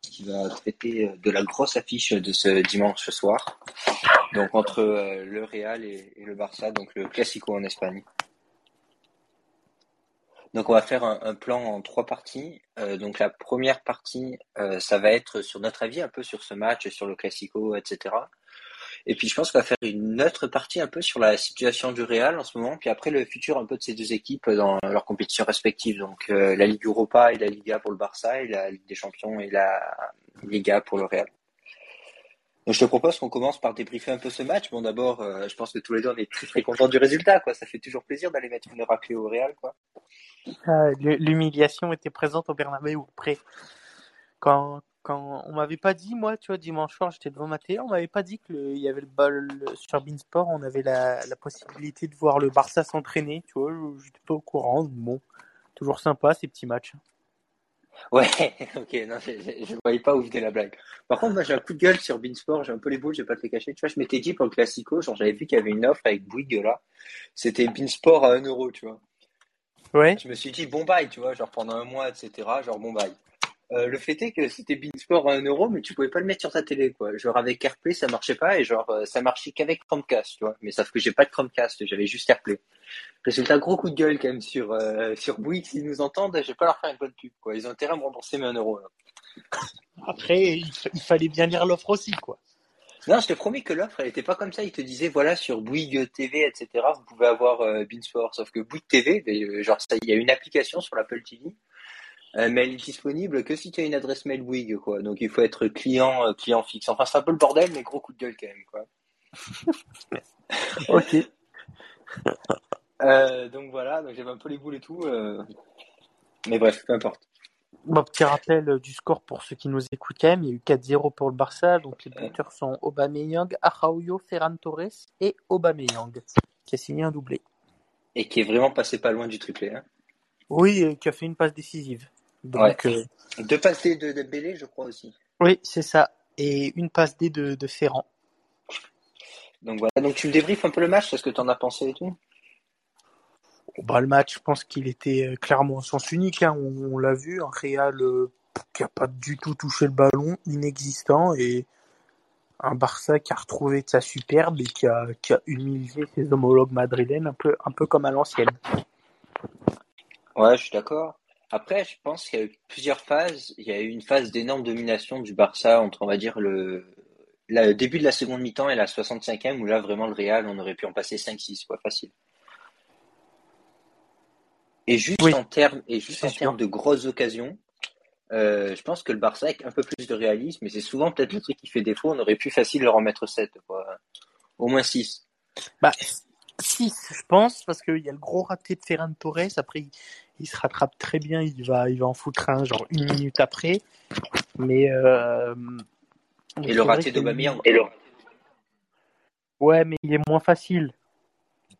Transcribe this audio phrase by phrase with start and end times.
[0.00, 3.60] qui va traiter de la grosse affiche de ce dimanche soir.
[4.34, 8.02] Donc entre le Real et, le Barça, donc le Classico en Espagne.
[10.54, 12.62] Donc on va faire un, plan en trois parties.
[12.98, 14.38] donc la première partie,
[14.78, 18.14] ça va être sur notre avis un peu sur ce match, sur le Classico, etc.
[19.08, 21.92] Et puis je pense qu'on va faire une autre partie un peu sur la situation
[21.92, 24.50] du Real en ce moment, puis après le futur un peu de ces deux équipes
[24.50, 25.98] dans leurs compétitions respectives.
[25.98, 28.96] Donc euh, la Ligue Europa et la Liga pour le Barça et la Ligue des
[28.96, 29.80] Champions et la
[30.42, 31.26] Liga pour le Real.
[32.66, 34.72] Donc je te propose qu'on commence par débriefer un peu ce match.
[34.72, 36.98] Bon d'abord, euh, je pense que tous les deux on est très très contents du
[36.98, 37.38] résultat.
[37.38, 37.54] Quoi.
[37.54, 39.54] Ça fait toujours plaisir d'aller mettre une raclée au Real.
[39.54, 39.76] Quoi.
[40.66, 43.38] Ah, l'humiliation était présente au Bernabeu près.
[44.40, 47.78] Quand, quand on m'avait pas dit, moi, tu vois, dimanche soir, j'étais devant ma télé,
[47.78, 52.08] on m'avait pas dit qu'il y avait le bol sur Beansport, on avait la, possibilité
[52.08, 53.70] de voir le Barça s'entraîner, tu vois,
[54.04, 55.20] j'étais pas au courant, bon,
[55.76, 56.94] toujours sympa ces petits matchs.
[58.10, 58.26] Ouais,
[58.74, 59.30] ok, non, je,
[59.74, 60.76] ne voyais pas où venait la blague.
[61.06, 63.14] Par contre, moi, j'ai un coup de gueule sur Beansport, j'ai un peu les boules,
[63.14, 63.74] je vais pas te les cacher.
[63.74, 65.86] Tu vois, je m'étais dit pour le Classico, genre, j'avais vu qu'il y avait une
[65.86, 66.82] offre avec Bouygues là.
[67.32, 69.00] C'était Beansport à 1 euro, tu vois.
[69.94, 70.16] Ouais.
[70.20, 72.30] Je me suis dit, bon bail, tu vois, genre pendant un mois, etc.,
[72.64, 73.12] genre bon bail.
[73.72, 76.26] Euh, le fait est que c'était Beansport à 1 euro, mais tu pouvais pas le
[76.26, 77.16] mettre sur ta télé, quoi.
[77.16, 80.56] Genre avec AirPlay, ça marchait pas, et genre euh, ça marchait qu'avec Chromecast, tu vois.
[80.62, 82.60] Mais sauf que j'ai pas de Chromecast, j'avais juste AirPlay.
[83.24, 86.46] Résultat, gros coup de gueule quand même sur euh, sur Bouygues, s'ils nous entendent, je
[86.46, 87.56] vais pas leur faire une bonne pub, quoi.
[87.56, 88.78] Ils ont intérêt à me rembourser mes 1 euro.
[90.06, 92.38] Après, il, fallait bien lire l'offre aussi, quoi.
[93.08, 94.62] Non, je te promets que l'offre, elle était pas comme ça.
[94.62, 98.34] Ils te disaient, voilà, sur Bouygues TV, etc., vous pouvez avoir euh, Beansport.
[98.34, 101.54] Sauf que Bouygues TV, ben, genre, ça, il y a une application sur l'Apple TV
[102.36, 105.00] euh, mais elle est disponible que si tu as une adresse mail Bouygues, quoi.
[105.00, 106.88] Donc il faut être client, euh, client fixe.
[106.88, 108.86] Enfin, c'est un peu le bordel, mais gros coup de gueule quand même, quoi.
[110.88, 111.16] ok.
[113.02, 115.04] Euh, donc voilà, donc j'avais un peu les boules et tout.
[116.48, 117.28] Mais bref, peu importe.
[117.84, 120.44] Bon, petit rappel du score pour ceux qui nous écoutent quand même.
[120.44, 121.78] Il y a eu 4-0 pour le Barça.
[121.78, 126.22] Donc les buteurs sont Aubameyang, Araujo, Ferran Torres et Aubameyang,
[126.64, 127.42] qui a signé un doublé.
[128.14, 129.74] Et qui est vraiment passé pas loin du triplé.
[129.74, 129.84] Hein.
[130.48, 132.08] Oui, qui a fait une passe décisive.
[132.50, 133.04] Donc, euh,
[133.38, 135.14] Deux passes D de Dembélé, je crois aussi.
[135.40, 136.10] Oui, c'est ça.
[136.38, 138.06] Et une passe D de, de Ferrand.
[139.62, 141.54] Donc voilà, donc tu me débriefes un peu le match, ce que tu en as
[141.54, 142.16] pensé et tout?
[143.82, 146.42] Bah, Le match, je pense qu'il était euh, clairement en sens unique.
[146.42, 146.56] Hein.
[146.56, 148.30] On, l'a vu, un Real euh,
[148.72, 151.66] qui n'a pas du tout touché le ballon, inexistant, et
[152.60, 156.32] un Barça qui a retrouvé de sa superbe et qui a, qui a humilié ses
[156.32, 158.50] homologues madrilènes un peu, un peu comme à l'ancienne.
[160.36, 161.18] Ouais, je suis d'accord.
[161.50, 163.54] Après, je pense qu'il y a eu plusieurs phases.
[163.58, 166.84] Il y a eu une phase d'énorme domination du Barça entre, on va dire, le,
[167.74, 170.74] début de la seconde mi-temps et la 65e, où là, vraiment, le Real, on aurait
[170.74, 172.10] pu en passer 5-6, quoi, facile.
[174.88, 177.58] Et juste en termes, et juste en termes de grosses occasions,
[178.32, 181.12] euh, je pense que le Barça avec un peu plus de réalisme, mais c'est souvent
[181.12, 183.84] peut-être le truc qui fait défaut, on aurait pu facile leur en mettre 7, quoi.
[184.58, 185.26] Au moins 6.
[185.80, 185.92] Bah,
[186.60, 189.56] 6, je pense, parce qu'il y a le gros raté de Ferran Torres.
[189.56, 189.86] Après,
[190.40, 193.40] il se rattrape très bien, il va, il va en foutre un genre une minute
[193.40, 193.80] après.
[194.58, 195.54] Mais euh,
[196.62, 197.60] et le raté d'Aubameyang.
[199.60, 200.92] Ouais, mais il est moins facile.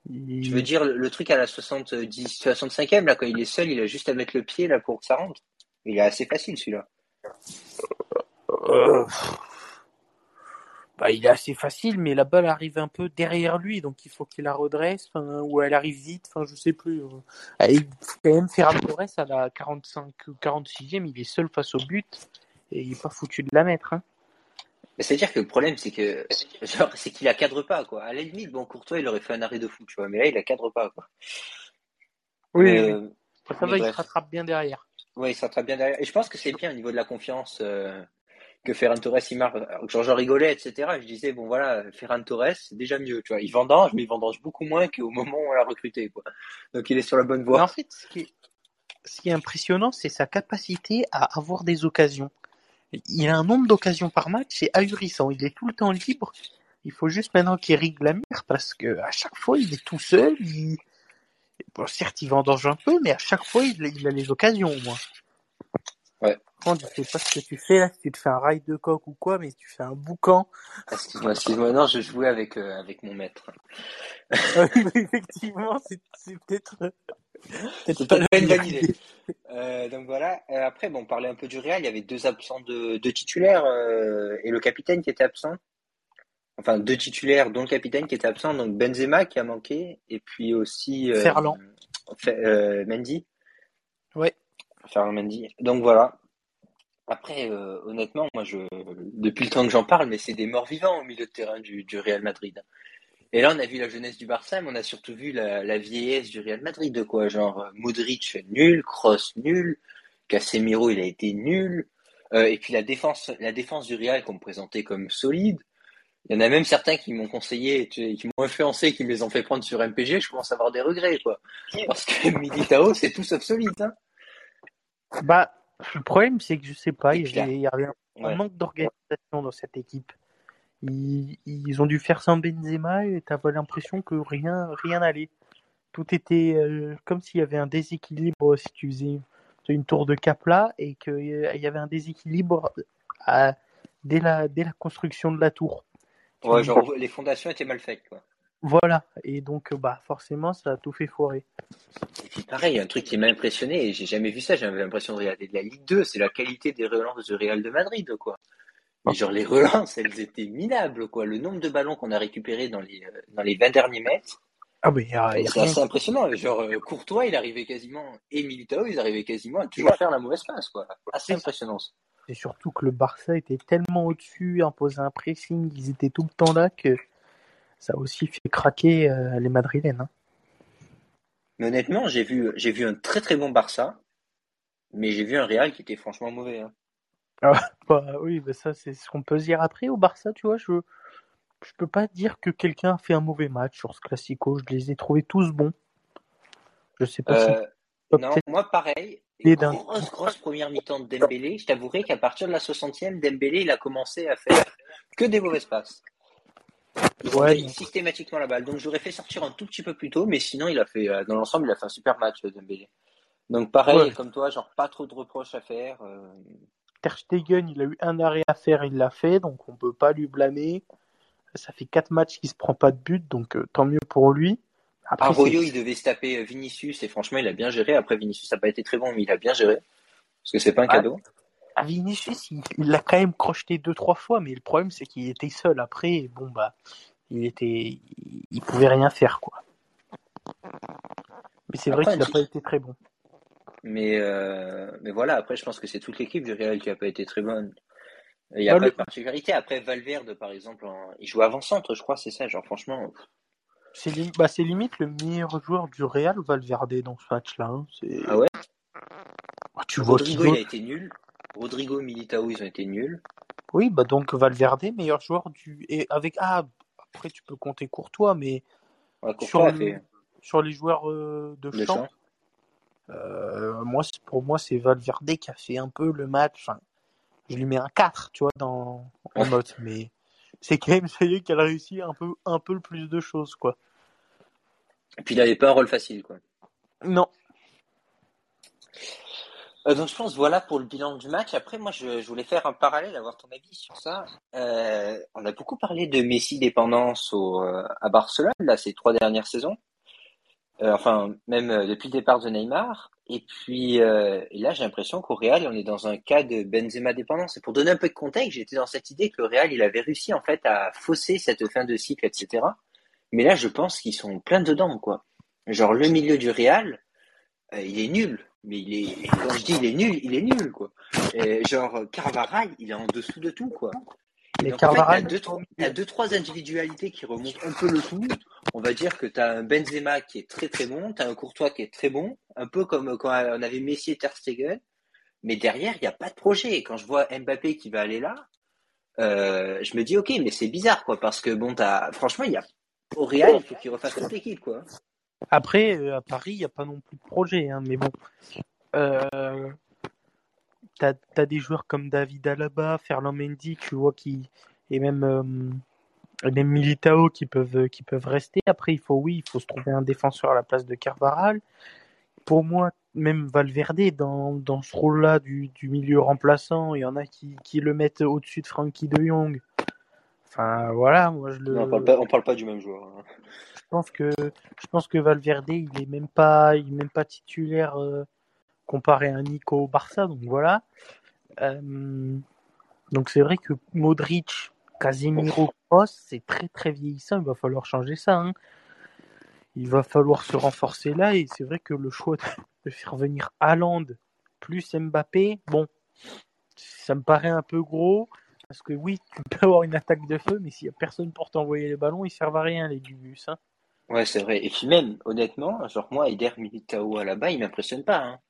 [0.08, 3.80] Je veux dire le, truc à la 70, 65e là quand il est seul, il
[3.80, 5.42] a juste à mettre le pied là pour que ça rentre?
[5.84, 6.86] Il est assez facile celui-là.
[8.68, 9.04] Euh,
[10.98, 14.10] bah, il est assez facile, mais la balle arrive un peu derrière lui, donc il
[14.10, 17.02] faut qu'il la redresse, ou elle arrive vite, enfin, je sais plus.
[17.02, 17.68] Euh.
[17.68, 21.78] Il faut quand même faire Torres à la 45 46e, il est seul face au
[21.78, 22.28] but,
[22.72, 23.92] et il est pas foutu de la mettre.
[23.92, 24.02] Hein.
[24.98, 26.26] C'est-à-dire que le problème, c'est que,
[26.62, 28.02] genre, c'est qu'il la cadre pas, quoi.
[28.02, 30.18] À la limite, bon, Courtois, il aurait fait un arrêt de fou, tu vois, mais
[30.18, 31.08] là, il la cadre pas, quoi.
[32.54, 33.06] Oui, euh,
[33.46, 34.88] ça va, il se rattrape bien derrière.
[35.16, 36.00] Oui, il se rattrape bien derrière.
[36.00, 37.58] Et je pense que c'est bien au niveau de la confiance.
[37.60, 38.02] Euh,
[38.66, 39.56] que Ferran Torres il marque.
[39.88, 40.98] Genre, je rigolais, etc.
[41.00, 43.40] Je disais, bon voilà, Ferran Torres, c'est déjà mieux, tu vois.
[43.40, 46.24] Il vendange, mais il vendange beaucoup moins qu'au moment où on l'a recruté, quoi.
[46.74, 47.62] Donc il est sur la bonne voie.
[47.62, 48.28] en fait, ce qui est,
[49.04, 52.30] ce qui est impressionnant, c'est sa capacité à avoir des occasions.
[53.06, 55.30] Il a un nombre d'occasions par match, c'est ahurissant.
[55.30, 56.32] Il est tout le temps libre.
[56.84, 59.84] Il faut juste maintenant qu'il règle la mer parce que à chaque fois, il est
[59.84, 60.36] tout seul.
[61.74, 64.68] Bon, certes, il vendange un peu, mais à chaque fois, il, il a les occasions,
[64.68, 64.98] au moins.
[66.20, 66.36] Ouais.
[66.64, 68.76] Je sais pas ce que tu fais là, si tu te fais un rail de
[68.76, 70.48] coq ou quoi, mais tu fais un boucan.
[70.90, 73.50] Excuse-moi, excuse-moi, non, je jouais avec, euh, avec mon maître.
[74.30, 76.00] effectivement, c'est,
[76.46, 76.92] peut-être.
[77.86, 78.94] C'est pas une bonne idée.
[79.50, 80.40] Euh, donc voilà.
[80.50, 81.80] Euh, après, bon, on parlait un peu du Real.
[81.80, 83.64] Il y avait deux absents de, deux titulaires
[84.42, 85.54] et le capitaine qui était absent.
[86.58, 88.54] Enfin, deux titulaires, dont le capitaine qui était absent.
[88.54, 91.12] Donc Benzema qui a manqué et puis aussi.
[91.14, 91.58] Ferland.
[92.86, 93.26] Mendy.
[94.14, 94.34] Ouais.
[94.86, 95.48] Ferland Mendy.
[95.60, 96.18] Donc voilà.
[97.08, 98.58] Après, euh, honnêtement, moi, je,
[99.14, 101.60] depuis le temps que j'en parle, mais c'est des morts vivants au milieu de terrain
[101.60, 102.62] du, du Real Madrid.
[103.32, 105.62] Et là, on a vu la jeunesse du Barça, mais on a surtout vu la,
[105.62, 109.78] la vieillesse du Real Madrid, de quoi, genre euh, Modric nul, Kroos nul,
[110.28, 111.88] Casemiro il a été nul,
[112.34, 115.58] euh, et puis la défense, la défense du Real qu'on me présentait comme solide.
[116.28, 119.22] Il y en a même certains qui m'ont conseillé, qui m'ont influencé, qui me les
[119.22, 120.20] ont fait prendre sur MPG.
[120.20, 121.38] Je commence à avoir des regrets, quoi.
[121.86, 123.70] Parce que Militao, c'est tout sauf solide.
[123.80, 123.92] Hein.
[125.22, 125.52] Bah,
[125.94, 128.34] le problème, c'est que je sais pas, il y, a- là- un Ouais.
[128.34, 130.12] manque d'organisation dans cette équipe.
[130.82, 135.28] Ils, ils ont dû faire sans Benzema et t'avais l'impression que rien rien n'allait.
[135.92, 139.20] Tout était euh, comme s'il y avait un déséquilibre si tu faisais
[139.68, 142.72] une tour de Capla et qu'il y avait un déséquilibre
[143.20, 143.56] à-
[144.04, 145.84] dès, la, dès la construction de la tour.
[146.44, 148.22] Ouais, genre, les fondations étaient mal faites, quoi.
[148.68, 151.44] Voilà, et donc euh, bah forcément ça a tout fait foirer.
[152.24, 155.14] Et puis pareil, un truc qui m'a impressionné, et j'ai jamais vu ça, j'avais l'impression
[155.14, 158.10] de regarder de la Ligue 2, c'est la qualité des relances du Real de Madrid,
[158.18, 158.36] quoi.
[159.04, 161.26] Mais genre les relances, elles étaient minables, quoi.
[161.26, 164.42] Le nombre de ballons qu'on a récupérés dans les, euh, dans les 20 derniers mètres,
[164.82, 164.92] Ah
[165.46, 166.34] c'est assez impressionnant.
[166.34, 170.18] Genre euh, Courtois, il arrivait quasiment, et Militao, ils arrivaient quasiment à toujours faire la
[170.18, 170.88] mauvaise passe, quoi.
[171.12, 171.78] Assez impressionnant.
[172.26, 176.34] C'est surtout que le Barça était tellement au-dessus, imposait un pressing, ils étaient tout le
[176.36, 176.96] temps là que
[177.78, 180.00] ça a aussi fait craquer euh, les Madrilènes.
[180.02, 180.08] hein.
[181.58, 183.98] Mais honnêtement, j'ai vu, j'ai vu un très très bon Barça,
[184.92, 186.60] mais j'ai vu un Real qui était franchement mauvais.
[186.60, 186.72] hein.
[187.86, 190.56] Bah oui, bah ça c'est ce qu'on peut se dire après au Barça, tu vois,
[190.56, 190.80] je
[191.64, 194.64] je peux pas dire que quelqu'un a fait un mauvais match sur ce Classico, je
[194.74, 195.72] les ai trouvés tous bons.
[197.00, 197.66] Je sais pas si Euh,
[198.18, 199.22] non, moi pareil.
[199.40, 201.58] Et d'un- Grosse, grosse première mi-temps de Dembélé.
[201.58, 204.64] Je t'avouerai qu'à partir de la 60e, Dembélé, il a commencé à faire
[205.16, 206.02] que des mauvaises passes.
[207.24, 208.64] Il Ouais, mais- systématiquement la balle.
[208.64, 211.08] Donc j'aurais fait sortir un tout petit peu plus tôt, mais sinon il a fait,
[211.08, 212.88] euh, dans l'ensemble, il a fait un super match, euh, Dembélé.
[213.48, 214.10] Donc pareil, Ouais.
[214.12, 216.00] comme toi, genre pas trop de reproches à faire.
[216.02, 216.28] euh,
[217.02, 219.92] Ter Stegen, il a eu un arrêt à faire, il l'a fait, donc on peut
[219.92, 220.82] pas lui blâmer.
[221.54, 224.32] Ça fait quatre matchs qu'il se prend pas de but, donc euh, tant mieux pour
[224.32, 224.58] lui.
[225.08, 227.94] Après, Arroyo, il devait se taper Vinicius et franchement, il a bien géré.
[227.94, 229.76] Après, Vinicius n'a pas été très bon, mais il a bien géré.
[230.42, 230.96] Parce que c'est pas un Ah.
[230.96, 231.20] cadeau.
[231.78, 235.28] Ah, Vinicius, il l'a quand même crocheté deux trois fois, mais le problème c'est qu'il
[235.28, 236.14] était seul après.
[236.14, 236.74] et Bon bah,
[237.30, 238.00] il était,
[238.50, 239.62] il, pouvait rien faire quoi.
[241.70, 242.94] Mais c'est vrai qu'il n'a pas été très bon.
[243.82, 246.96] Mais, euh, mais voilà, après, je pense que c'est toute l'équipe du Real qui a
[246.96, 247.74] pas été très bonne.
[248.54, 249.52] Il n'y a Bah, pas le- de particularité.
[249.52, 252.48] Après, Valverde, par exemple, en- il joue avant-centre, je crois, c'est ça.
[252.48, 253.12] Genre, franchement,
[253.92, 257.66] C'est li- bah, c'est limite le meilleur joueur du Real, Valverde dans ce match-là.
[257.66, 257.86] hein.
[258.26, 258.48] Ah ouais?
[259.74, 261.10] Ah, tu vois Rodrigo, il a été nul.
[261.56, 263.20] Rodrigo, Militao, ils ont été nuls.
[263.72, 265.84] Oui, bah donc Valverde, meilleur joueur du.
[265.88, 266.64] Et avec ah
[266.98, 268.62] après tu peux compter Courtois, mais
[269.22, 270.02] Ouais, Courtois sur, a le- fait
[270.40, 272.08] sur les joueurs euh, de le champ, champ.
[273.10, 276.66] Euh, moi, pour moi, c'est Valverde qui a fait un peu le match.
[276.68, 276.80] Enfin,
[277.48, 279.48] je lui mets un 4, tu vois, dans, en Ouais.
[279.48, 280.10] note, mais
[280.60, 283.54] c'est quand même celui qui a réussi un peu, un peu le plus de choses,
[283.54, 283.76] quoi.
[285.18, 286.36] Et puis, il n'avait pas un rôle facile, quoi.
[287.04, 287.28] Non,
[289.86, 291.54] Euh, donc, je pense, voilà pour le bilan du match.
[291.54, 294.26] Après, moi, je, voulais faire un parallèle, avoir ton avis sur ça.
[294.54, 299.12] Euh, on a beaucoup parlé de Messi dépendance au, euh, à Barcelone, là, ces trois
[299.12, 299.76] dernières saisons.
[300.82, 303.10] Enfin, même depuis le départ de Neymar.
[303.28, 307.14] Et puis, et là, j'ai l'impression qu'au Real, on est dans un cas de Benzema
[307.14, 307.56] dépendance.
[307.56, 309.80] Et pour donner un peu de contexte, j'étais dans cette idée que le Real, il
[309.80, 312.62] avait réussi, en fait, à fausser cette fin de cycle, etc.
[313.32, 315.24] Mais là, je pense qu'ils sont plein dedans, quoi.
[315.66, 317.02] Genre, le milieu du Real,
[317.72, 318.46] il est nul.
[318.66, 320.90] Mais il est, quand je dis il est nul, il est nul, quoi.
[321.34, 323.92] Et genre, Carvajal, il est en dessous de tout, quoi.
[324.64, 327.88] Et en fait, Carvajal, t'as deux, trois, t'as deux, trois individualités qui remontent un peu
[327.88, 328.26] le tout.
[328.74, 331.70] On va dire que t'as un Benzema qui est très très bon, t'as un Courtois
[331.70, 334.80] qui est très bon, un peu comme quand on avait Messi et Ter Stegen.
[335.44, 336.76] Mais derrière, il n'y a pas de projet.
[336.76, 338.34] Et quand je vois Mbappé qui va aller là,
[339.20, 342.52] euh, je me dis, ok, mais c'est bizarre, quoi, parce que bon, t'as, franchement, il
[342.52, 342.64] y a,
[343.14, 344.84] au Real, il faut qu'il refasse toute l'équipe, quoi.
[345.50, 348.10] Après, euh, à Paris, il n'y a pas non plus de projet, hein, mais bon.
[348.94, 349.70] Euh,
[350.98, 354.48] t'as, t'as des joueurs comme David Alaba, Ferland Mendy, tu vois, qui,
[354.90, 358.60] et même, euh, Militao qui peuvent, qui peuvent rester.
[358.66, 361.60] Après, il faut, oui, il faut se trouver un défenseur à la place de Carvaral.
[362.44, 367.26] Pour moi, même Valverde, dans, ce rôle-là du, du milieu remplaçant, il y en a
[367.26, 369.60] qui, qui le mettent au-dessus de Frankie de Jong.
[370.48, 371.74] Enfin, voilà, moi je le.
[371.74, 373.02] Non, on parle pas, on parle pas du même joueur.
[373.04, 373.22] hein.
[373.76, 377.24] Je pense que je pense que Valverde il est même pas il est même pas
[377.24, 378.24] titulaire euh,
[378.84, 380.82] comparé à Nico au Barça donc voilà
[381.60, 382.36] Euh,
[383.12, 388.16] donc c'est vrai que Modric Casemiro Kroos c'est très très vieillissant il va falloir changer
[388.16, 388.52] ça hein.
[389.76, 392.42] il va falloir se renforcer là et c'est vrai que le choix de,
[392.86, 394.04] de faire venir Haaland
[394.58, 395.86] plus Mbappé bon
[396.74, 398.28] ça me paraît un peu gros.
[398.68, 401.32] Parce que oui, tu peux avoir une attaque de feu, mais s'il n'y a personne
[401.32, 403.48] pour t'envoyer les ballons, ils servent à rien, les Gugus.
[403.48, 403.58] Hein.
[404.08, 404.64] Ouais, c'est vrai.
[404.64, 408.18] Et puis même, honnêtement, genre moi, Eder Militao là-bas, il m'impressionne pas.
[408.18, 408.40] Hein.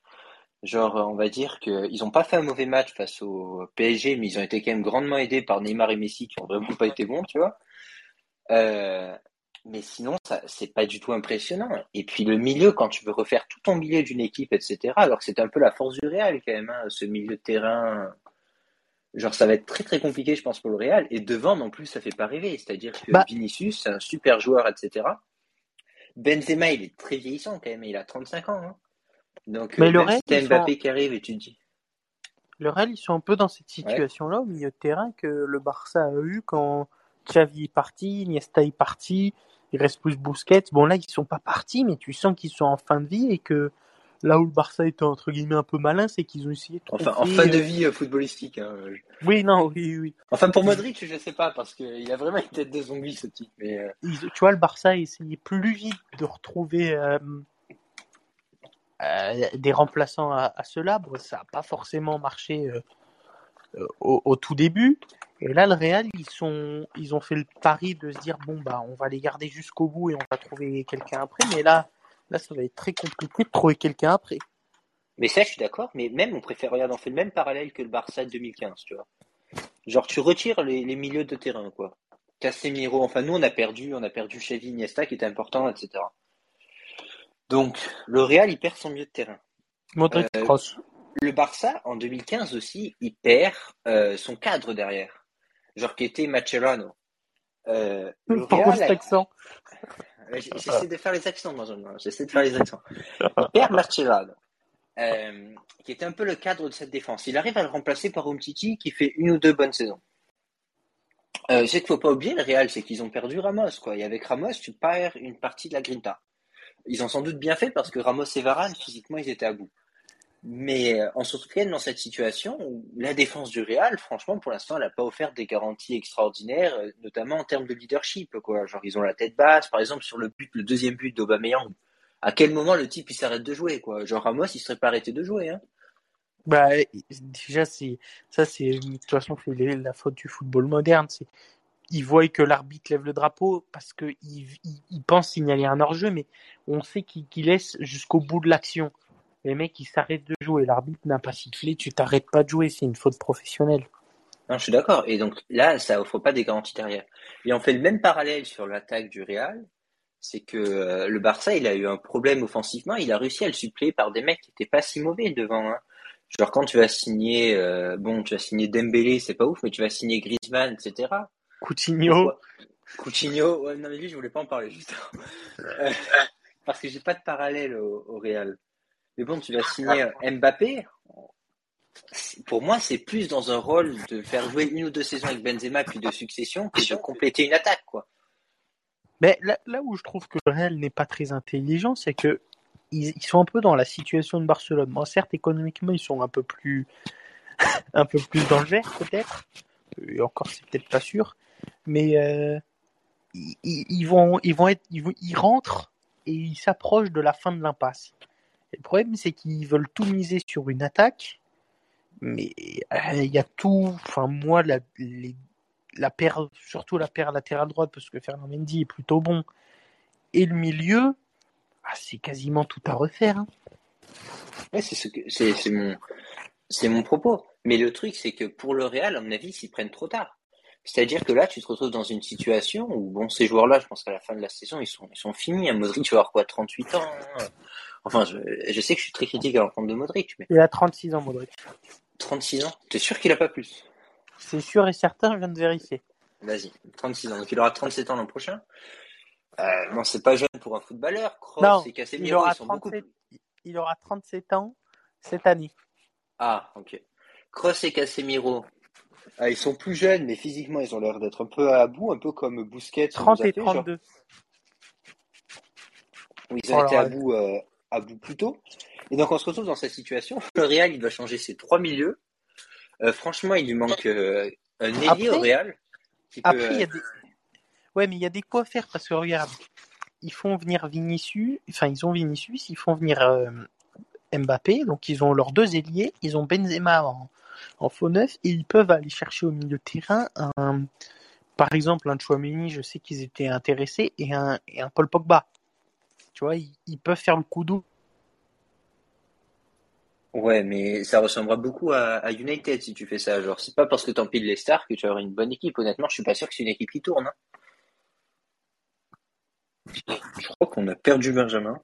[0.63, 4.27] Genre, on va dire qu'ils n'ont pas fait un mauvais match face au PSG, mais
[4.27, 6.87] ils ont été quand même grandement aidés par Neymar et Messi qui ont vraiment pas
[6.87, 7.57] été bons, tu vois.
[8.51, 9.15] Euh,
[9.65, 11.69] mais sinon, ça, c'est pas du tout impressionnant.
[11.93, 15.19] Et puis le milieu, quand tu veux refaire tout ton milieu d'une équipe, etc., alors
[15.19, 18.13] que c'est un peu la force du Real quand même, hein, ce milieu de terrain.
[19.17, 21.07] Genre, ça va être très très compliqué, je pense, pour le Real.
[21.09, 22.57] Et devant, non plus, ça fait pas rêver.
[22.57, 23.25] C'est-à-dire que Bah.
[23.27, 25.05] Vinicius, c'est un super joueur, etc.
[26.15, 28.61] Benzema, il est très vieillissant quand même, il a 35 ans.
[28.63, 28.75] hein.
[29.45, 31.57] Donc, Mais euh, le si ils Mbappé sont- qui arrive et tu te dis.
[32.59, 35.59] Le Real, ils sont un peu dans cette situation-là au milieu de terrain que le
[35.59, 36.87] Barça a eu quand
[37.29, 39.33] Xavi est parti, Iniesta est parti,
[39.73, 40.63] il reste plus Busquets.
[40.71, 43.31] Bon là, ils sont pas partis, mais tu sens qu'ils sont en fin de vie
[43.31, 43.71] et que
[44.23, 46.85] là où le Barça était entre guillemets un peu malin, c'est qu'ils ont essayé de
[46.85, 47.07] trouver...
[47.07, 48.57] Enfin, en fin de vie euh, footballistique.
[48.57, 48.75] hein.
[49.25, 50.13] Oui, non, oui, oui.
[50.31, 53.27] Enfin, pour Modric, je sais pas, parce qu'il a vraiment une tête de zombie, ce
[53.27, 53.51] type.
[53.57, 57.19] Mais, euh, Ils- tu vois, le Barça a essayé plus vite de retrouver euh,
[59.01, 61.17] euh, des remplaçants à, à ce labre.
[61.17, 62.81] Ça n'a pas forcément marché euh,
[63.75, 64.99] euh, au, au tout début.
[65.39, 68.59] Et là, le Real, ils, sont, ils ont fait le pari de se dire bon,
[68.59, 71.47] bah, on va les garder jusqu'au bout et on va trouver quelqu'un après.
[71.55, 71.87] Mais là,
[72.29, 74.37] là, ça va être très compliqué de trouver quelqu'un après.
[75.17, 75.89] mais ça, je suis d'accord.
[75.93, 78.83] Mais même, on préfère, regarde, on fait le même parallèle que le Barça de 2015,
[78.85, 79.07] tu vois.
[79.85, 81.97] Genre, tu retires les, les milieux de terrain, quoi.
[82.39, 86.03] Casemiro, enfin, nous, on a perdu, on a perdu Xavi, Iniesta, qui était important, etc.
[87.49, 89.39] Donc, le Real, il perd son milieu de terrain.
[89.95, 90.57] Modric Euh.
[91.19, 93.55] Le Barça, en 2015 aussi, il perd
[93.87, 95.25] euh, son cadre derrière.
[95.75, 96.95] Genre, qui était Mascherano.
[97.67, 98.99] Euh, le Real,
[100.33, 101.65] J'essaie de faire les accents, moi.
[101.97, 102.81] J'essaie de faire les accents.
[103.71, 104.33] Marcellano,
[104.99, 107.27] euh, qui était un peu le cadre de cette défense.
[107.27, 110.01] Il arrive à le remplacer par Umtiti, qui fait une ou deux bonnes saisons.
[111.49, 113.95] Euh, ce qu'il faut pas oublier, le Real, c'est qu'ils ont perdu Ramos, quoi.
[113.95, 116.19] Et avec Ramos, tu perds une partie de la grinta.
[116.85, 119.53] Ils ont sans doute bien fait parce que Ramos et Varane, physiquement, ils étaient à
[119.53, 119.69] bout.
[120.43, 124.51] Mais euh, on se retrouve dans cette situation où la défense du Real, franchement, pour
[124.51, 128.37] l'instant, elle n'a pas offert des garanties extraordinaires, euh, notamment en termes de leadership.
[128.39, 128.65] Quoi.
[128.65, 131.73] Genre, ils ont la tête basse, par exemple, sur le but, le deuxième but d'Aubameyang.
[132.21, 134.05] À quel moment le type il s'arrête de jouer quoi?
[134.05, 135.49] Genre Ramos, il serait pas arrêté de jouer.
[135.49, 135.61] Hein
[136.45, 136.69] Bah,
[137.09, 141.07] déjà, c'est ça, c'est de toute façon la faute du football moderne.
[141.89, 145.79] Ils voient que l'arbitre lève le drapeau parce que il, il, il pense signaler un
[145.79, 146.25] hors-jeu, mais
[146.67, 148.91] on sait qu'il laisse jusqu'au bout de l'action.
[149.47, 150.65] Les mecs, ils s'arrêtent de jouer.
[150.65, 153.87] L'arbitre n'a pas sifflé, tu t'arrêtes pas de jouer, c'est une faute professionnelle.
[154.49, 155.05] Non, je suis d'accord.
[155.07, 157.05] Et donc là, ça offre pas des garanties derrière.
[157.45, 159.65] Et on fait le même parallèle sur l'attaque du Real.
[160.19, 162.95] C'est que euh, le Barça, il a eu un problème offensivement.
[162.95, 165.69] Il a réussi à le suppléer par des mecs qui étaient pas si mauvais devant.
[165.69, 165.77] Hein.
[166.37, 169.69] Genre quand tu vas signer, euh, bon, tu vas signer Dembélé, c'est pas ouf, mais
[169.69, 171.07] tu vas signer Griezmann, etc.
[171.61, 172.33] Coutinho.
[172.97, 174.93] Coutinho, ouais, non mais lui, je voulais pas en parler juste.
[175.59, 175.91] Euh,
[176.65, 178.57] parce que j'ai pas de parallèle au, au Real.
[179.17, 180.85] Mais bon, tu vas signer euh, Mbappé.
[182.45, 185.43] Pour moi, c'est plus dans un rôle de faire jouer une ou deux saisons avec
[185.43, 188.07] Benzema puis de succession que de compléter une attaque, quoi.
[189.19, 192.39] Mais là, où je trouve que le Real n'est pas très intelligent, c'est que
[192.91, 194.93] ils, sont un peu dans la situation de Barcelone.
[195.05, 196.85] Certes, économiquement, ils sont un peu plus,
[197.93, 199.45] un peu plus dans peut-être.
[200.07, 201.35] Et encore, c'est peut-être pas sûr.
[201.87, 202.59] Mais euh,
[203.33, 205.91] ils, vont, ils vont être, ils rentrent
[206.27, 208.13] et ils s'approchent de la fin de l'impasse.
[208.73, 211.39] Le problème, c'est qu'ils veulent tout miser sur une attaque,
[212.21, 212.53] mais
[212.93, 213.89] euh, il y a tout.
[213.93, 214.79] Enfin, moi, la,
[216.53, 219.43] surtout la paire latérale droite, parce que Fernand Mendy est plutôt bon,
[220.33, 221.15] et le milieu,
[221.83, 223.37] ah, c'est quasiment tout à refaire.
[223.37, 223.47] Hein.
[224.81, 225.97] C'est mon,
[226.89, 227.45] mon propos.
[227.63, 230.07] Mais le truc, c'est que pour le Real, à mon avis, ils s'y prennent trop
[230.07, 230.36] tard.
[230.87, 234.03] C'est-à-dire que là, tu te retrouves dans une situation où, bon, ces joueurs-là, je pense
[234.03, 235.69] qu'à la fin de la saison, ils sont, ils sont finis.
[235.73, 237.45] Modric, tu vas avoir quoi, 38 ans hein
[238.05, 238.37] Enfin, je,
[238.69, 240.45] je, sais que je suis très critique à l'encontre de Modric, mais.
[240.49, 241.49] Il a 36 ans, Modric.
[242.19, 243.83] 36 ans T'es sûr qu'il a pas plus?
[244.37, 246.01] C'est sûr et certain, je viens de vérifier.
[246.41, 247.37] Vas-y, 36 ans.
[247.39, 248.61] Donc il aura 37 ans l'an prochain.
[249.59, 251.37] Euh, bon, c'est pas jeune pour un footballeur.
[251.39, 253.39] Kroos non, et Casemiro, il ils sont 37, beaucoup.
[253.65, 254.75] Il aura 37 ans
[255.19, 255.71] cette année.
[256.39, 257.01] Ah, ok.
[257.51, 258.65] Kroos et Casemiro,
[259.37, 262.11] ah, ils sont plus jeunes, mais physiquement, ils ont l'air d'être un peu à bout,
[262.11, 263.07] un peu comme Busquets.
[263.07, 263.91] 30 et 32.
[263.91, 263.99] Genre...
[266.51, 267.59] Oui, ils ont oh été à bout, euh,
[267.91, 268.57] à bout plus tôt.
[269.11, 270.39] Et donc, on se retrouve dans cette situation.
[270.55, 272.19] Le Real, il doit changer ses trois milieux.
[273.01, 275.77] Euh, franchement, il lui manque euh, un ailier au Real.
[276.43, 276.99] Après, il y a des.
[277.95, 279.49] Ouais, mais il y a des quoi faire parce que regarde,
[280.21, 283.19] ils font venir Vinicius, enfin, ils ont Vinicius, ils font venir
[284.31, 287.27] Mbappé, donc ils ont leurs deux ailiers, ils ont Benzema en,
[287.77, 290.85] en faux neuf et ils peuvent aller chercher au milieu de terrain un,
[291.57, 295.47] par exemple, un Chouameni, je sais qu'ils étaient intéressés et un, et Paul Pogba.
[296.33, 297.83] Tu vois, ils, peuvent faire le coup doux.
[300.33, 303.41] Ouais, mais ça ressemblera beaucoup à, United si tu fais ça.
[303.41, 305.79] Genre, c'est pas parce que t'empiles les stars que tu avoir une bonne équipe.
[305.79, 307.25] Honnêtement, je suis pas sûr que c'est une équipe qui tourne.
[307.25, 307.33] hein.
[310.39, 311.81] Je crois qu'on a perdu Benjamin.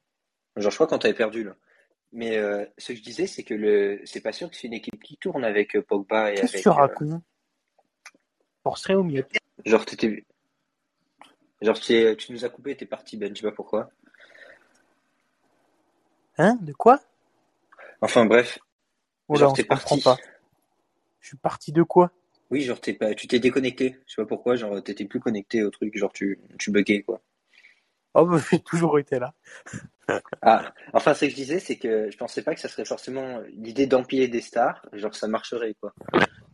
[0.55, 1.55] Genre, je crois qu'on t'avait perdu là.
[2.15, 4.74] Mais euh, ce que je disais, c'est que le, c'est pas sûr que c'est une
[4.74, 6.62] équipe qui tourne avec euh, Pogba et Qu'est-ce que avec.
[6.63, 7.24] tu euh, racontes?
[8.63, 9.27] Forcerait au terrain.
[9.65, 10.24] genre, t'étais,
[11.62, 13.36] genre, t'es- tu nous as coupé, t'es parti, Ben.
[13.36, 13.89] Je sais pas pourquoi.
[16.38, 16.58] Hein?
[16.62, 17.00] De quoi?
[18.01, 18.60] Enfin bref,
[19.27, 20.01] Oh là, genre on t'es parti.
[20.01, 20.17] pas.
[21.20, 22.12] Je suis parti de quoi?
[22.51, 23.98] Oui, genre t'es pas, tu t'es déconnecté.
[24.05, 24.55] Je sais pas pourquoi.
[24.55, 25.98] Genre, t'étais plus connecté au truc.
[25.98, 27.22] Genre, tu, tu buguais quoi.
[28.13, 29.34] Oh, bah, j'ai toujours été là.
[30.41, 33.39] Ah, enfin, ce que je disais, c'est que je pensais pas que ça serait forcément
[33.53, 35.93] l'idée d'empiler des stars, genre ça marcherait, quoi.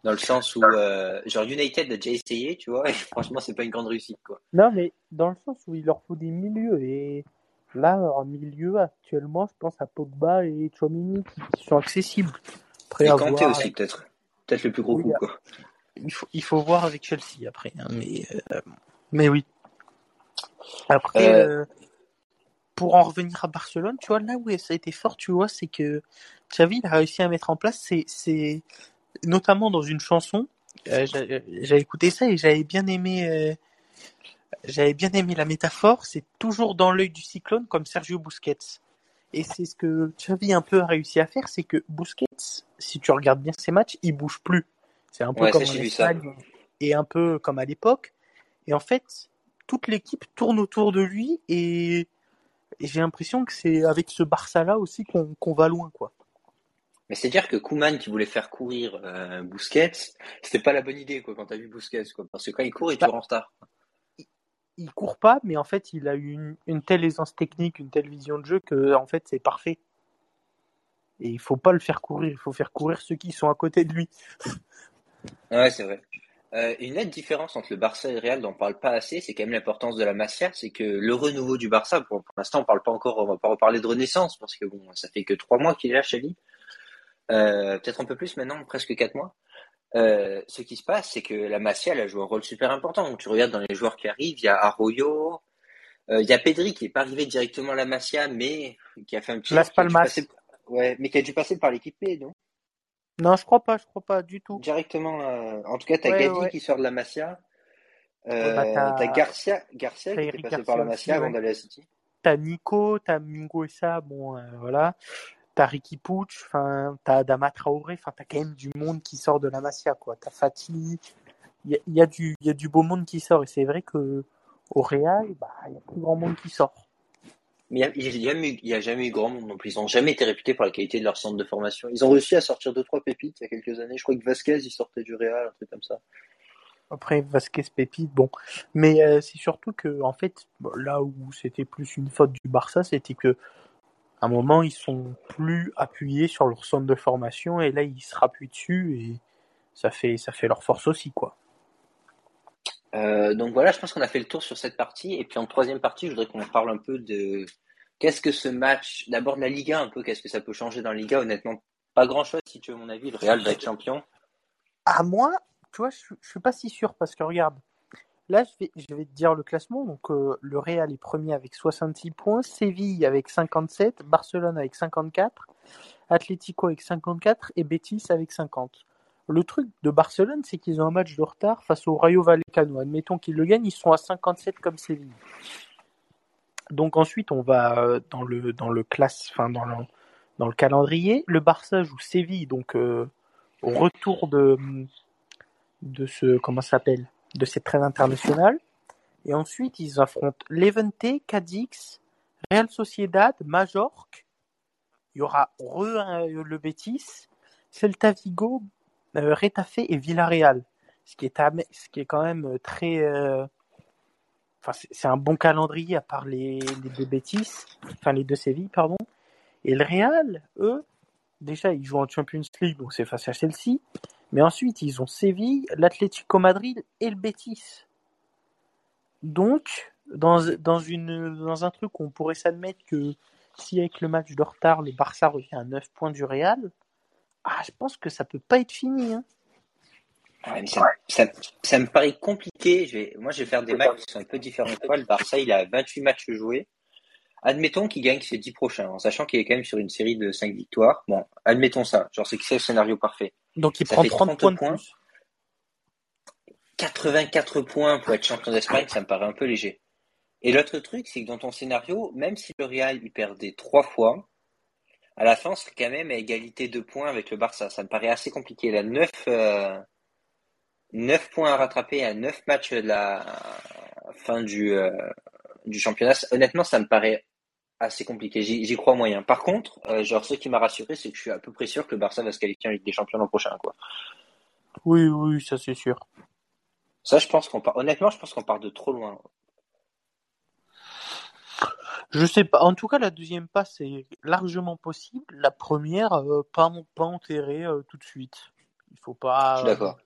[0.03, 3.55] Dans le sens où, euh, genre United a déjà essayé, tu vois, et franchement, c'est
[3.55, 4.39] pas une grande réussite, quoi.
[4.53, 6.79] Non, mais dans le sens où il leur faut des milieux.
[6.83, 7.25] Et
[7.73, 11.23] là, en milieu, actuellement, je pense à Pogba et Chouamini
[11.57, 12.31] qui sont accessibles.
[12.91, 13.49] Après, Et à Kanté voir.
[13.49, 14.05] aussi, peut-être.
[14.45, 15.39] Peut-être le plus gros Oui, coup, quoi.
[15.97, 17.73] Il faut, il faut voir avec Chelsea après.
[17.79, 18.61] hein, mais, euh,
[19.11, 19.43] mais oui.
[20.89, 21.65] Après, Euh, euh,
[22.75, 25.47] pour en revenir à Barcelone, tu vois, là où ça a été fort, tu vois,
[25.49, 26.01] c'est que
[26.51, 28.61] Xavi a réussi à mettre en place, c'est,
[29.25, 30.47] notamment dans une chanson.
[30.87, 31.25] euh, j'a-
[31.61, 33.57] j'avais écouté ça et j'avais bien aimé,
[34.63, 36.05] j'avais bien aimé la métaphore.
[36.05, 38.57] C'est toujours dans l'œil du cyclone comme Sergio Busquets.
[39.33, 42.25] Et c'est ce que Xavi un peu a réussi à faire, c'est que Busquets,
[42.79, 44.65] si tu regardes bien ses matchs, il bouge plus.
[45.11, 45.85] C'est un peu Ouais, comme en j'ai.
[45.85, 46.21] Espagne
[46.79, 48.13] et un peu comme à l'époque.
[48.67, 49.29] Et en fait,
[49.69, 51.99] toute l'équipe tourne autour de lui et,
[52.79, 56.11] et j'ai l'impression que c'est avec ce Barça-là aussi qu'on va loin, quoi.
[57.07, 59.91] Mais c'est dire que Koeman qui voulait faire courir euh, Busquets,
[60.41, 62.25] c'était pas la bonne idée, quoi, quand t'as vu Busquets, quoi.
[62.31, 63.53] Parce que quand il court, il est Bah, toujours en retard.
[64.77, 68.09] il court pas, mais en fait, il a une, une telle aisance technique, une telle
[68.09, 69.77] vision de jeu que, en fait, c'est parfait.
[71.19, 73.55] Et il faut pas le faire courir, il faut faire courir ceux qui sont à
[73.55, 74.09] côté de lui.
[75.51, 76.01] Ouais, c'est vrai.
[76.55, 79.21] Euh, une nette différence entre le Barça et le Real dont on parle pas assez,
[79.21, 82.33] c'est quand même l'importance de la Masia, c'est que le renouveau du Barça, pour, pour
[82.37, 85.09] l'instant on parle pas encore, on va pas reparler de renaissance, parce que bon, ça
[85.09, 86.35] fait que trois mois qu'il est là, Xavi.
[87.31, 89.35] Euh, peut-être un peu plus maintenant, presque quatre mois.
[89.95, 92.71] Euh, ce qui se passe, c'est que la Masia, elle a joué un rôle super
[92.71, 93.07] important.
[93.07, 95.41] Donc, tu regardes dans les joueurs qui arrivent, il y a Arroyo,
[96.09, 99.15] euh, il y a Pedri qui est pas arrivé directement à la Masia, mais qui
[99.15, 100.01] a fait un petit Las Palmas.
[100.01, 100.27] passer,
[100.67, 102.33] ouais, mais qui a dû passer par l'équipe B, non?
[103.19, 104.59] Non, je crois pas, je crois pas du tout.
[104.59, 106.49] Directement, euh, en tout cas, t'as Ouais, ouais.
[106.49, 107.39] qui sort de la Masia.
[108.25, 111.09] Ouais, bah, Euh, t'as- t'as Garcia, Garcia t'as qui Eric passé Garcia par la aussi,
[111.09, 111.87] Masia avant d'aller à City.
[112.21, 114.95] T'as Nico, t'as Mingo et ça, bon, euh, voilà.
[115.55, 119.39] T'as Ricky Puig, enfin, t'as Adama Traoré, enfin, t'as quand même du monde qui sort
[119.39, 120.15] de la Masia, quoi.
[120.15, 120.99] T'as Fati,
[121.65, 123.43] il y a, il y a du, il y a du beau monde qui sort,
[123.43, 124.23] et c'est vrai que
[124.71, 126.73] au Real, bah, il y a plus grand monde qui sort.
[127.71, 129.73] Mais il y a, jamais eu- grand monde non plus.
[129.73, 131.87] Ils ont jamais été réputés pour la qualité de leur centre de formation.
[131.89, 133.97] Ils ont réussi à sortir deux, trois pépites il y a quelques années.
[133.97, 135.99] Je crois que Vasquez, il sortait du Real, un truc comme ça.
[136.91, 138.29] Après, Vasquez, Pépite, bon.
[138.73, 142.83] Mais euh, c'est surtout que, en fait, là où c'était plus une faute du Barça,
[142.83, 143.37] c'était que,
[144.21, 148.01] à un moment, ils sont plus appuyés sur leur centre de formation, et là, ils
[148.01, 149.19] se rappuient dessus, et
[149.75, 151.37] ça fait, ça fait leur force aussi, quoi.
[152.95, 155.13] Euh, donc voilà, je pense qu'on a fait le tour sur cette partie.
[155.15, 157.45] Et puis en troisième partie, je voudrais qu'on parle un peu de
[157.99, 160.91] qu'est-ce que ce match, d'abord la Liga, un peu, qu'est-ce que ça peut changer dans
[160.91, 161.19] la Liga.
[161.19, 161.61] Honnêtement,
[161.93, 163.11] pas grand-chose si tu veux mon avis.
[163.11, 164.01] Le Real va être champion.
[164.85, 165.31] À moi,
[165.71, 167.55] tu vois, je, suis- pas si sûr, parce que regarde,
[168.27, 169.85] là, je vais, je vais te dire le classement.
[169.85, 175.45] Donc, euh, le Real est premier avec 66 points, Séville avec 57, Barcelone avec 54,
[176.09, 178.85] Atlético avec 54 et Betis avec 50.
[179.29, 182.79] Le truc de Barcelone, c'est qu'ils ont un match de retard face au Rayo Vallecano.
[182.79, 185.13] Admettons qu'ils le gagnent, ils sont à 57 comme Séville.
[186.71, 191.23] Donc ensuite, on va euh, dans le dans dans le calendrier.
[191.27, 193.07] Le Barça joue Séville, donc euh,
[193.61, 194.57] au retour de
[195.83, 198.59] de ce comment s'appelle de cette trêve internationale.
[199.25, 202.01] Et ensuite, ils affrontent Levante, Cadix,
[202.49, 204.25] Real Sociedad, Majorque.
[205.13, 207.27] Il y aura euh, le Betis,
[207.69, 208.63] Celta Vigo,
[209.15, 210.63] Retafe et Villarreal.
[211.05, 211.37] Ce qui est,
[211.71, 212.97] ce qui est quand même euh, très.
[212.99, 213.45] euh,
[214.61, 217.47] Enfin, c'est un bon calendrier à part les, les deux Betis,
[217.93, 218.97] enfin les deux Séville, pardon.
[219.63, 220.83] Et le Real, eux,
[221.39, 223.79] déjà, ils jouent en Champions League, donc c'est face à Chelsea.
[224.33, 227.85] Mais ensuite, ils ont Séville, l'Atlético Madrid et le Betis.
[229.23, 233.13] Donc, dans, dans, une, dans un truc où on pourrait s'admettre que
[233.57, 236.69] si avec le match de retard, le Barça revient à 9 points du Real,
[237.49, 239.13] ah, je pense que ça peut pas être fini.
[239.13, 239.23] Hein.
[240.67, 241.25] Ça, ça,
[241.63, 242.85] ça, me paraît compliqué.
[242.85, 244.69] Je vais, moi, je vais faire des matchs qui sont un peu différents.
[244.69, 246.67] Le Barça, il a 28 matchs joués.
[247.41, 250.17] Admettons qu'il gagne ses 10 prochains, en sachant qu'il est quand même sur une série
[250.17, 251.03] de 5 victoires.
[251.07, 252.07] Bon, admettons ça.
[252.11, 253.33] Genre, c'est que c'est le scénario parfait.
[253.55, 254.75] Donc, il prend 30, points, points.
[256.77, 259.81] 84 points pour être champion d'Espagne, ça me paraît un peu léger.
[260.41, 263.83] Et l'autre truc, c'est que dans ton scénario, même si le Real il perdait trois
[263.83, 264.29] fois,
[265.19, 267.69] à la fin, on serait quand même à égalité de points avec le Barça.
[267.69, 268.69] Ça me paraît assez compliqué.
[268.69, 269.77] Il a 9, euh,
[270.93, 273.25] 9 points à rattraper à 9 matchs de la
[274.15, 274.89] fin du, euh,
[275.65, 276.13] du championnat.
[276.31, 277.25] Honnêtement, ça me paraît
[277.81, 278.41] assez compliqué.
[278.43, 279.21] J'y crois moyen.
[279.21, 281.67] Par contre, euh, genre, ce qui m'a rassuré, c'est que je suis à peu près
[281.67, 283.75] sûr que le Barça va se qualifier en Ligue des Champions l'an prochain, quoi.
[284.85, 285.99] Oui, oui, ça c'est sûr.
[287.03, 287.75] Ça, je pense qu'on part.
[287.75, 289.19] Honnêtement, je pense qu'on part de trop loin.
[292.11, 292.61] Je sais pas.
[292.61, 295.35] En tout cas, la deuxième passe est largement possible.
[295.35, 298.37] La première, euh, pas, pas enterrée euh, tout de suite.
[298.91, 299.63] Il faut pas.
[299.63, 299.97] D'accord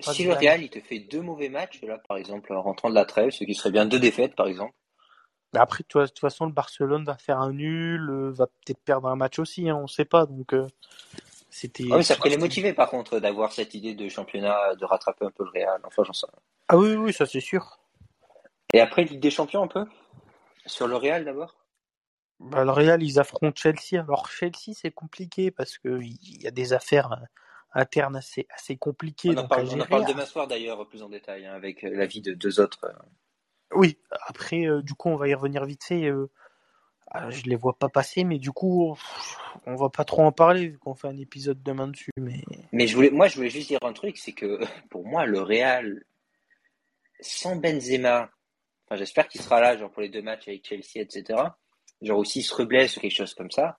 [0.00, 2.94] si le Real il te fait deux mauvais matchs, là, par exemple, en rentrant de
[2.94, 4.74] la trêve, ce qui serait bien deux défaites, par exemple.
[5.54, 9.16] Après, de toute façon, le Barcelone va faire un nul, euh, va peut-être perdre un
[9.16, 10.26] match aussi, hein, on ne sait pas.
[10.26, 10.66] Donc, euh,
[11.48, 11.84] c'était.
[11.90, 15.24] Ah oui, ça pourrait les motiver, par contre, d'avoir cette idée de championnat, de rattraper
[15.24, 15.80] un peu le Real.
[15.84, 16.26] Enfin, j'en sais.
[16.68, 17.78] Ah oui, oui, ça c'est sûr.
[18.74, 19.86] Et après, Ligue des Champions, un peu?
[20.68, 21.56] Sur le Real d'abord?
[22.38, 24.00] Bah, Le Real, ils affrontent Chelsea.
[24.00, 27.10] Alors, Chelsea, c'est compliqué parce qu'il y a des affaires
[27.72, 29.30] interne assez, assez compliqué.
[29.30, 32.20] On en parle, on parle demain soir d'ailleurs plus en détail hein, avec euh, l'avis
[32.20, 32.84] de deux autres.
[32.84, 32.92] Euh.
[33.74, 36.10] Oui, après, euh, du coup, on va y revenir vite fait.
[37.10, 38.94] Ah, je les vois pas passer, mais du coup,
[39.64, 42.10] on va pas trop en parler vu qu'on fait un épisode demain dessus.
[42.18, 45.24] Mais, mais je voulais, moi, je voulais juste dire un truc, c'est que pour moi,
[45.24, 46.04] le Real,
[47.20, 48.30] sans Benzema,
[48.88, 51.40] enfin, j'espère qu'il sera là, genre pour les deux matchs avec Chelsea, etc.
[52.00, 53.78] Genre aussi, il se reblesse ou quelque chose comme ça.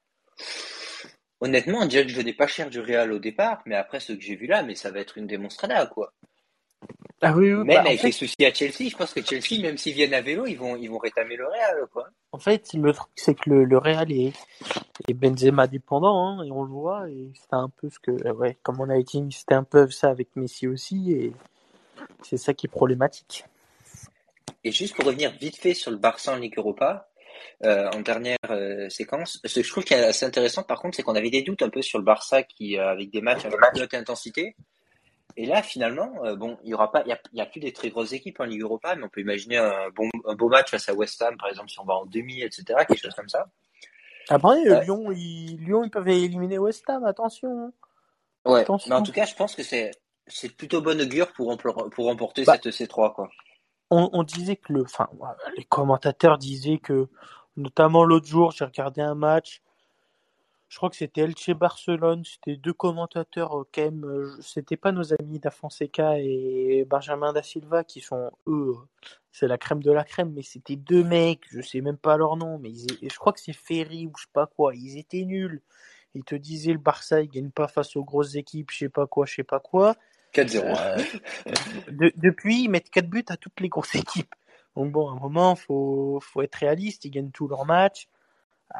[1.41, 4.35] Honnêtement, que je venais pas cher du Real au départ, mais après ce que j'ai
[4.35, 6.13] vu là, mais ça va être une démonstrada, quoi.
[7.21, 9.77] Ah oui, oui Même bah, avec les soucis à Chelsea, je pense que Chelsea, même
[9.77, 12.07] s'ils viennent à vélo, ils vont, ils vont rétamer le Real, quoi.
[12.31, 14.33] En fait, le truc, c'est que le, Real est,
[15.07, 18.57] est, Benzema dépendant, hein, et on le voit, et c'est un peu ce que, ouais,
[18.63, 21.33] comme on a été, c'était un peu ça avec Messi aussi, et
[22.21, 23.45] c'est ça qui est problématique.
[24.63, 27.09] Et juste pour revenir vite fait sur le Barça en Ligue Europa,
[27.63, 29.39] euh, en dernière euh, séquence.
[29.43, 31.61] Ce que je trouve qui est assez intéressant, par contre, c'est qu'on avait des doutes
[31.61, 34.55] un peu sur le Barça qui, euh, avec des matchs avec de haute intensité.
[35.35, 38.11] Et là, finalement, bon, il y aura pas, il y a, plus des très grosses
[38.11, 40.93] équipes en Ligue Europa, mais on peut imaginer un, bon, un beau match face à
[40.93, 43.45] West Ham, par exemple, si on va en demi, etc., quelque chose comme ça.
[44.27, 47.71] Après, Lyon, ils, Lyon, ils peuvent éliminer West Ham, attention.
[48.43, 49.91] Ouais, mais en tout cas, je pense que c'est,
[50.27, 53.29] c'est plutôt bonne augure pour, pour remporter bah, cette C3, quoi.
[53.91, 55.09] On, disait que le, enfin,
[55.57, 57.09] les commentateurs disaient que
[57.59, 59.61] Notamment l'autre jour, j'ai regardé un match.
[60.69, 62.23] Je crois que c'était Elche Barcelone.
[62.23, 64.05] C'était deux commentateurs euh, quand même.
[64.05, 68.75] Euh, c'était pas nos amis Da Fonseca et Benjamin Da Silva qui sont eux.
[69.33, 71.43] C'est la crème de la crème, mais c'était deux mecs.
[71.49, 74.31] Je sais même pas leur nom, mais je crois que c'est Ferry ou je sais
[74.31, 74.73] pas quoi.
[74.73, 75.61] Ils étaient nuls.
[76.15, 79.05] Ils te disaient le Barça, il gagne pas face aux grosses équipes, je sais pas
[79.05, 79.95] quoi, je sais pas quoi.
[80.33, 80.63] 4-0.
[80.65, 84.33] Euh, depuis, ils mettent 4 buts à toutes les grosses équipes.
[84.75, 87.05] Donc bon, à un moment, faut, faut être réaliste.
[87.05, 88.07] Ils gagnent tous leurs matchs.
[88.75, 88.79] Euh,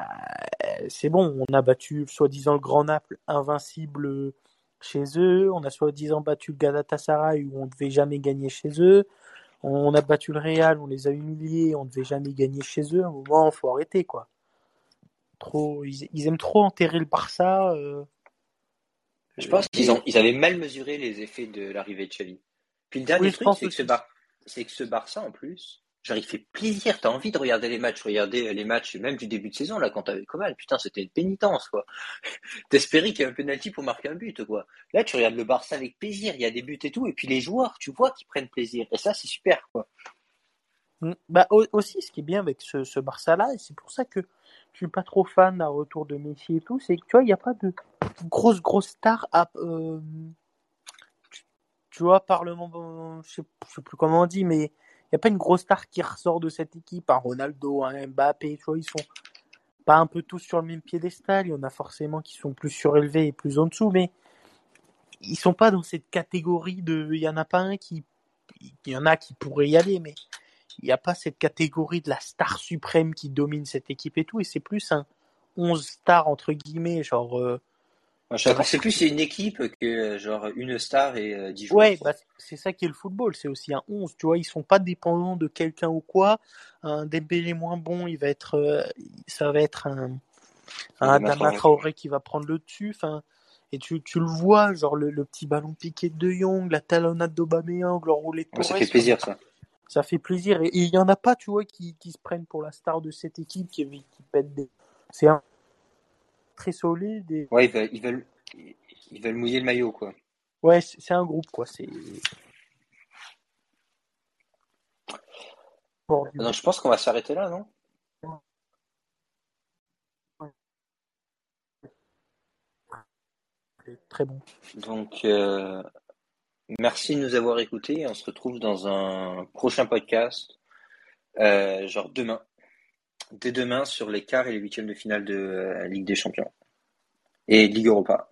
[0.88, 4.32] c'est bon, on a battu soi-disant le Grand Naples invincible
[4.80, 5.52] chez eux.
[5.52, 9.06] On a soi-disant battu le Galatasaray où on ne devait jamais gagner chez eux.
[9.62, 12.82] On a battu le Real, on les a humiliés, on ne devait jamais gagner chez
[12.94, 13.04] eux.
[13.04, 14.28] À un moment, il faut arrêter quoi.
[15.38, 17.72] Trop, ils, aiment trop enterrer le Barça.
[17.72, 18.04] Euh.
[19.38, 22.40] Je pense qu'ils ont, ils avaient mal mesuré les effets de l'arrivée de Xavi.
[22.90, 24.06] Puis le dernier truc, c'est que ce, Bar
[24.46, 27.00] c'est que ce Barça, en plus, genre, il fait plaisir.
[27.00, 29.90] T'as envie de regarder les matchs, regarder les matchs même du début de saison, là,
[29.90, 30.54] quand t'avais Coman.
[30.56, 31.86] Putain, c'était une pénitence, quoi.
[32.70, 34.66] T'espérais qu'il y ait un penalty pour marquer un but, quoi.
[34.92, 36.34] Là, tu regardes le Barça avec plaisir.
[36.34, 37.06] Il y a des buts et tout.
[37.06, 38.86] Et puis les joueurs, tu vois qu'ils prennent plaisir.
[38.92, 39.88] Et ça, c'est super, quoi.
[41.00, 41.12] Mm.
[41.28, 44.20] Bah, aussi, ce qui est bien avec ce, Barça-là, et c'est pour ça que
[44.72, 47.22] je suis pas trop fan d'un retour de Messi et tout, c'est que tu vois,
[47.22, 47.72] il n'y a pas de
[48.24, 50.00] grosse, grosse star à, euh,
[51.90, 55.28] tu vois, Parlement, je sais, sais plus comment on dit, mais il n'y a pas
[55.28, 58.84] une grosse star qui ressort de cette équipe, un Ronaldo, un Mbappé, tu vois, ils
[58.84, 59.04] sont
[59.84, 62.52] pas un peu tous sur le même piédestal, il y en a forcément qui sont
[62.52, 64.12] plus surélevés et plus en dessous, mais
[65.20, 68.04] ils sont pas dans cette catégorie de, il y en a pas un qui,
[68.60, 70.14] il y en a qui pourraient y aller, mais
[70.82, 74.24] il n'y a pas cette catégorie de la star suprême qui domine cette équipe et
[74.24, 75.06] tout, et c'est plus un
[75.56, 77.60] 11 stars entre guillemets, genre euh,
[78.36, 81.80] c'est plus c'est une équipe que genre une star et euh, dix joueurs.
[81.80, 84.44] Ouais, bah, c'est ça qui est le football, c'est aussi un 11, tu vois, ils
[84.44, 86.38] sont pas dépendants de quelqu'un ou quoi.
[86.82, 88.82] Un Dembélé moins bon, il va être euh,
[89.26, 90.18] ça va être un
[91.00, 93.22] un Adama Traoré qui va prendre le dessus, enfin
[93.72, 97.34] Et tu, tu le vois, genre le, le petit ballon piqué de Jong, la talonnade
[97.34, 99.38] d'Aubameyang, le roulé de Ouais, ça fait plaisir, ça.
[99.90, 100.62] Ça fait plaisir.
[100.62, 103.00] Et il y en a pas, tu vois, qui, qui se prennent pour la star
[103.00, 104.70] de cette équipe, qui, qui pète des.
[105.10, 105.42] C'est un
[106.54, 107.28] très solide.
[107.32, 107.48] Et...
[107.50, 108.26] Ouais, ils veulent, ils veulent,
[109.10, 110.14] ils veulent mouiller le maillot, quoi.
[110.62, 111.66] Ouais, c'est un groupe, quoi.
[111.66, 111.88] C'est.
[116.08, 117.66] Donc, je pense qu'on va s'arrêter là, non?
[124.08, 124.40] très bon.
[124.76, 125.82] Donc, euh,
[126.78, 128.06] merci de nous avoir écoutés.
[128.08, 130.58] On se retrouve dans un prochain podcast,
[131.38, 132.40] euh, genre demain.
[133.32, 136.50] Dès demain sur les quarts et les huitièmes de finale de euh, Ligue des Champions
[137.48, 138.29] et Ligue Europa.